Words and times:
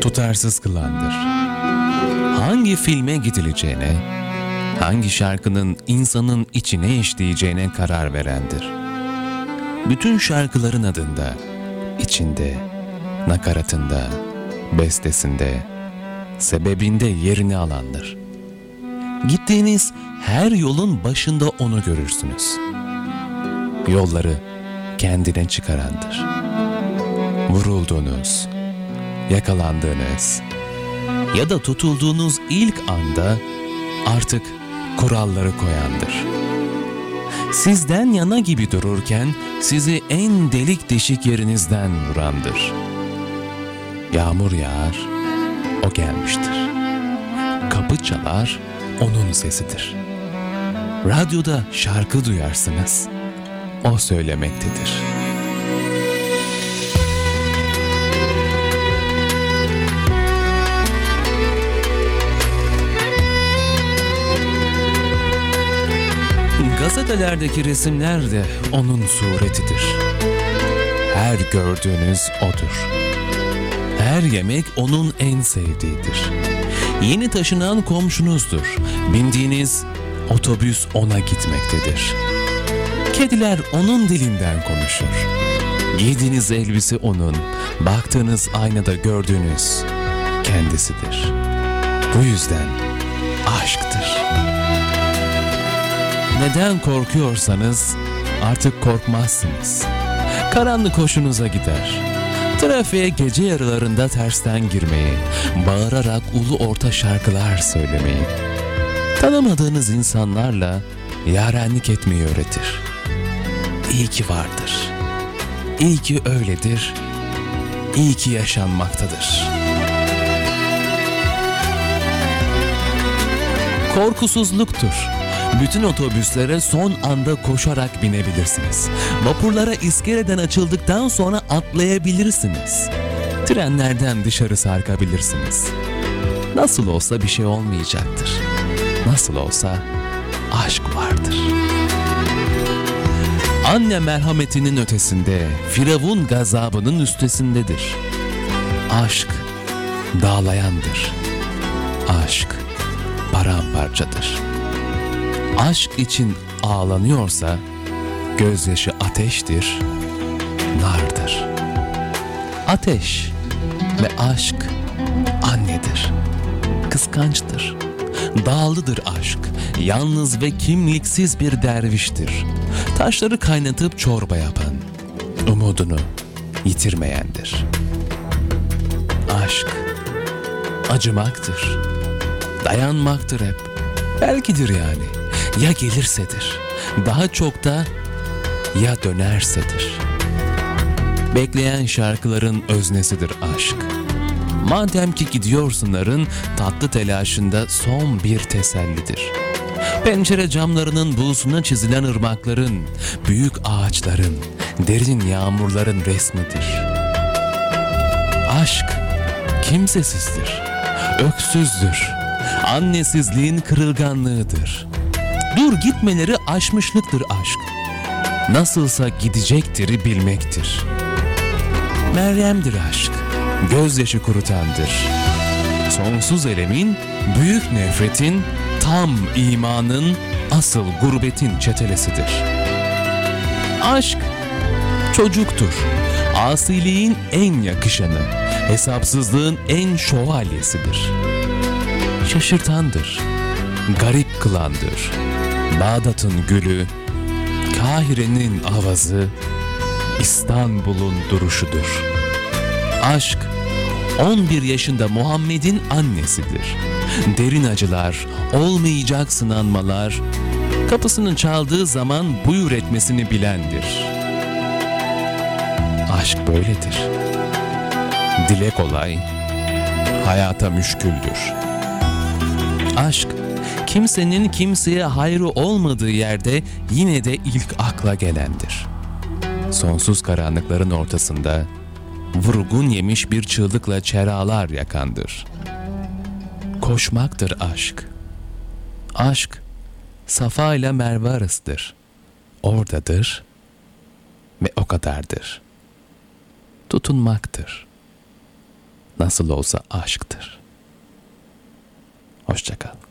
tutarsız 0.00 0.58
kılandır. 0.58 1.12
Hangi 2.40 2.76
filme 2.76 3.16
gidileceğine, 3.16 3.96
hangi 4.80 5.10
şarkının 5.10 5.76
insanın 5.86 6.46
içine 6.52 6.96
işleyeceğine 6.96 7.72
karar 7.72 8.12
verendir. 8.12 8.68
Bütün 9.88 10.18
şarkıların 10.18 10.82
adında, 10.82 11.34
içinde, 12.00 12.54
nakaratında, 13.28 14.02
bestesinde, 14.78 15.62
sebebinde 16.38 17.06
yerini 17.06 17.56
alandır. 17.56 18.16
Gittiğiniz 19.28 19.92
her 20.22 20.50
yolun 20.50 21.04
başında 21.04 21.48
onu 21.48 21.82
görürsünüz. 21.82 22.56
Yolları 23.88 24.36
kendine 24.98 25.48
çıkarandır. 25.48 26.26
Vuruldunuz, 27.50 28.48
yakalandığınız 29.30 30.42
ya 31.38 31.50
da 31.50 31.58
tutulduğunuz 31.58 32.38
ilk 32.50 32.74
anda 32.88 33.36
artık 34.06 34.42
kuralları 34.96 35.56
koyandır. 35.56 36.24
Sizden 37.52 38.06
yana 38.06 38.38
gibi 38.38 38.70
dururken 38.70 39.34
sizi 39.60 40.02
en 40.10 40.52
delik 40.52 40.90
deşik 40.90 41.26
yerinizden 41.26 41.90
vurandır. 42.08 42.72
Yağmur 44.12 44.52
yağar, 44.52 45.08
o 45.86 45.90
gelmiştir. 45.90 46.70
Kapı 47.70 47.96
çalar, 47.96 48.60
onun 49.00 49.32
sesidir. 49.32 49.94
Radyoda 51.08 51.64
şarkı 51.72 52.24
duyarsınız, 52.24 53.08
o 53.84 53.98
söylemektedir. 53.98 55.15
Gazetelerdeki 67.06 67.64
resimler 67.64 68.30
de 68.30 68.44
onun 68.72 69.02
suretidir. 69.06 69.96
Her 71.14 71.38
gördüğünüz 71.52 72.20
odur. 72.42 72.88
Her 73.98 74.22
yemek 74.22 74.64
onun 74.76 75.14
en 75.18 75.40
sevdiğidir. 75.40 76.30
Yeni 77.02 77.30
taşınan 77.30 77.82
komşunuzdur. 77.82 78.76
Bindiğiniz 79.12 79.84
otobüs 80.30 80.86
ona 80.94 81.18
gitmektedir. 81.18 82.14
Kediler 83.12 83.58
onun 83.72 84.08
dilinden 84.08 84.64
konuşur. 84.64 85.26
Giydiğiniz 85.98 86.50
elbise 86.50 86.96
onun, 86.96 87.36
baktığınız 87.80 88.48
aynada 88.54 88.94
gördüğünüz 88.94 89.82
kendisidir. 90.44 91.32
Bu 92.14 92.24
yüzden 92.24 92.68
aşktır. 93.62 94.26
Neden 96.40 96.78
korkuyorsanız 96.78 97.96
artık 98.44 98.82
korkmazsınız. 98.82 99.86
Karanlık 100.52 100.98
hoşunuza 100.98 101.46
gider. 101.46 102.00
Trafiğe 102.60 103.08
gece 103.08 103.42
yarılarında 103.42 104.08
tersten 104.08 104.68
girmeyi, 104.68 105.14
bağırarak 105.66 106.22
ulu 106.34 106.56
orta 106.56 106.92
şarkılar 106.92 107.56
söylemeyi, 107.56 108.24
tanımadığınız 109.20 109.90
insanlarla 109.90 110.80
yarenlik 111.26 111.90
etmeyi 111.90 112.22
öğretir. 112.22 112.80
İyi 113.92 114.08
ki 114.08 114.28
vardır. 114.28 114.90
İyi 115.80 115.98
ki 115.98 116.20
öyledir. 116.24 116.94
İyi 117.96 118.14
ki 118.14 118.30
yaşanmaktadır. 118.30 119.44
Korkusuzluktur. 123.94 125.25
Bütün 125.62 125.82
otobüslere 125.82 126.60
son 126.60 126.94
anda 127.02 127.34
koşarak 127.34 128.02
binebilirsiniz. 128.02 128.88
Vapurlara 129.24 129.74
iskeleden 129.74 130.38
açıldıktan 130.38 131.08
sonra 131.08 131.36
atlayabilirsiniz. 131.50 132.88
Trenlerden 133.46 134.24
dışarı 134.24 134.56
sarkabilirsiniz. 134.56 135.66
Nasıl 136.54 136.86
olsa 136.86 137.22
bir 137.22 137.28
şey 137.28 137.46
olmayacaktır. 137.46 138.30
Nasıl 139.06 139.36
olsa 139.36 139.78
aşk 140.64 140.82
vardır. 140.96 141.36
Anne 143.66 144.00
merhametinin 144.00 144.76
ötesinde, 144.76 145.48
Firavun 145.70 146.26
gazabının 146.26 147.00
üstesindedir. 147.00 147.94
Aşk 148.90 149.28
dağlayandır. 150.22 151.12
Aşk 152.08 152.48
paramparçadır. 153.32 154.55
Aşk 155.58 155.98
için 155.98 156.34
ağlanıyorsa 156.62 157.58
gözyaşı 158.38 158.92
ateştir, 159.00 159.78
nardır. 160.82 161.44
Ateş 162.66 163.32
ve 164.02 164.22
aşk 164.22 164.56
annedir. 165.42 166.12
Kıskançtır. 166.90 167.76
Dağlıdır 168.46 169.00
aşk. 169.18 169.38
Yalnız 169.80 170.42
ve 170.42 170.50
kimliksiz 170.50 171.40
bir 171.40 171.62
derviştir. 171.62 172.30
Taşları 172.98 173.38
kaynatıp 173.38 173.98
çorba 173.98 174.36
yapan, 174.36 174.74
umudunu 175.52 175.96
yitirmeyendir. 176.64 177.64
Aşk 179.44 179.76
acımaktır. 180.90 181.78
Dayanmaktır 182.64 183.40
hep. 183.40 183.56
Belkidir 184.20 184.68
yani. 184.68 185.15
Ya 185.62 185.72
gelirsedir. 185.72 186.52
Daha 187.06 187.28
çok 187.28 187.64
da 187.64 187.84
ya 188.82 189.02
dönersedir. 189.02 189.92
Bekleyen 191.34 191.86
şarkıların 191.86 192.62
öznesidir 192.68 193.30
aşk. 193.54 193.76
Madem 194.68 195.12
ki 195.12 195.26
gidiyorsunların 195.30 196.26
tatlı 196.56 196.88
telaşında 196.88 197.68
son 197.68 198.24
bir 198.24 198.38
tesellidir. 198.38 199.20
Pencere 200.04 200.50
camlarının 200.50 201.16
buğusuna 201.16 201.62
çizilen 201.62 202.04
ırmakların, 202.04 202.82
büyük 203.28 203.52
ağaçların, 203.64 204.36
derin 204.86 205.20
yağmurların 205.20 206.04
resmidir. 206.04 206.80
Aşk 208.50 208.86
kimsesizdir, 209.62 210.62
öksüzdür, 211.18 212.10
annesizliğin 212.66 213.58
kırılganlığıdır. 213.58 214.86
Dur 215.56 215.72
gitmeleri 215.72 216.36
aşmışlıktır 216.46 217.22
aşk. 217.40 217.58
Nasılsa 218.50 219.08
gidecektir 219.08 220.04
bilmektir. 220.04 220.84
Meryem'dir 222.14 222.74
aşk, 222.90 223.12
gözyaşı 223.70 224.22
kurutandır. 224.22 224.90
Sonsuz 225.90 226.46
elemin, 226.46 226.96
büyük 227.40 227.72
nefretin, 227.72 228.42
tam 228.80 229.18
imanın, 229.36 230.16
asıl 230.50 230.84
gurbetin 231.00 231.58
çetelesidir. 231.58 232.42
Aşk 233.82 234.18
çocuktur. 235.12 235.74
Asiliğin 236.36 237.16
en 237.32 237.62
yakışanı, 237.62 238.20
hesapsızlığın 238.68 239.58
en 239.68 239.96
şövalyesidir. 239.96 241.10
Şaşırtandır, 242.28 243.20
garip 243.94 244.40
kılandır. 244.40 245.10
Bağdat'ın 245.80 246.32
gülü, 246.48 246.86
Kahire'nin 247.78 248.62
avazı, 248.64 249.28
İstanbul'un 250.20 251.14
duruşudur. 251.30 252.02
Aşk 253.02 253.38
11 254.20 254.62
yaşında 254.62 255.08
Muhammed'in 255.08 255.82
annesidir. 255.90 256.76
Derin 257.38 257.64
acılar, 257.64 258.26
olmayacak 258.54 259.32
sınanmalar, 259.32 260.20
kapısını 260.90 261.36
çaldığı 261.36 261.86
zaman 261.86 262.26
buyur 262.46 262.72
etmesini 262.72 263.30
bilendir. 263.30 263.84
Aşk 266.12 266.38
böyledir. 266.46 266.96
Dile 268.48 268.70
kolay, 268.70 269.18
hayata 270.24 270.70
müşküldür. 270.70 271.52
Aşk, 272.96 273.25
kimsenin 273.96 274.48
kimseye 274.48 275.04
hayrı 275.04 275.48
olmadığı 275.48 276.10
yerde 276.10 276.62
yine 276.90 277.24
de 277.24 277.34
ilk 277.34 277.74
akla 277.78 278.14
gelendir. 278.14 278.86
Sonsuz 279.72 280.22
karanlıkların 280.22 280.90
ortasında 280.90 281.66
vurgun 282.34 282.88
yemiş 282.88 283.30
bir 283.30 283.42
çığlıkla 283.42 284.00
çeralar 284.00 284.68
yakandır. 284.68 285.46
Koşmaktır 286.80 287.54
aşk. 287.60 288.08
Aşk, 289.14 289.62
Safa 290.26 290.74
ile 290.74 290.92
Merve 290.92 291.30
arasıdır. 291.30 291.94
Oradadır 292.62 293.44
ve 294.62 294.72
o 294.76 294.84
kadardır. 294.84 295.62
Tutunmaktır. 296.88 297.86
nasıl 299.18 299.50
olsa 299.50 299.80
aşktır. 299.90 300.58
Hoşçakal. 302.46 303.05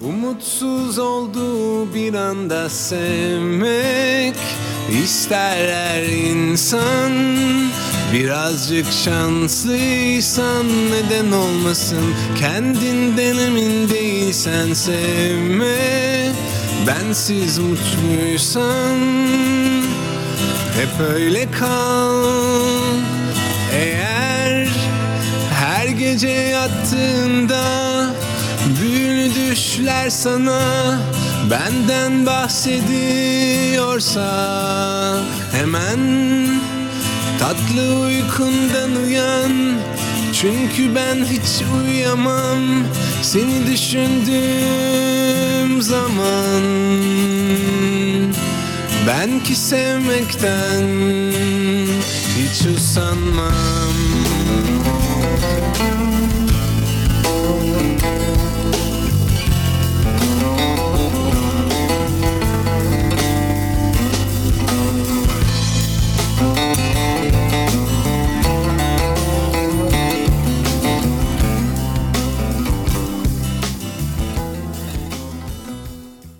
Umutsuz 0.00 0.98
olduğu 0.98 1.94
bir 1.94 2.14
anda 2.14 2.68
sevmek 2.70 4.34
ister 5.04 5.74
her 5.74 6.02
insan. 6.02 7.12
Birazcık 8.12 8.86
şanslıysan 9.04 10.66
neden 10.90 11.32
olmasın? 11.32 12.14
Kendinden 12.38 13.36
emin 13.36 13.88
değilsen 13.88 14.72
sevme. 14.72 16.32
Bensiz 16.86 17.58
mutluysan 17.58 18.98
hep 20.76 21.08
öyle 21.14 21.50
kal. 21.50 22.24
Eğer 23.72 24.68
her 25.54 25.88
gece 25.88 26.28
yattığında 26.28 27.79
düşler 29.60 30.10
sana 30.10 30.60
Benden 31.50 32.26
bahsediyorsa 32.26 34.22
Hemen 35.52 36.00
tatlı 37.38 38.00
uykundan 38.00 38.96
uyan. 39.06 39.52
Çünkü 40.32 40.94
ben 40.94 41.24
hiç 41.24 41.62
uyuyamam 41.74 42.58
Seni 43.22 43.66
düşündüğüm 43.66 44.22
zaman. 45.82 46.62
Ben 49.06 49.40
ki 49.44 49.56
sevmekten 49.56 50.86
hiç 52.38 52.66
usanmam 52.66 53.69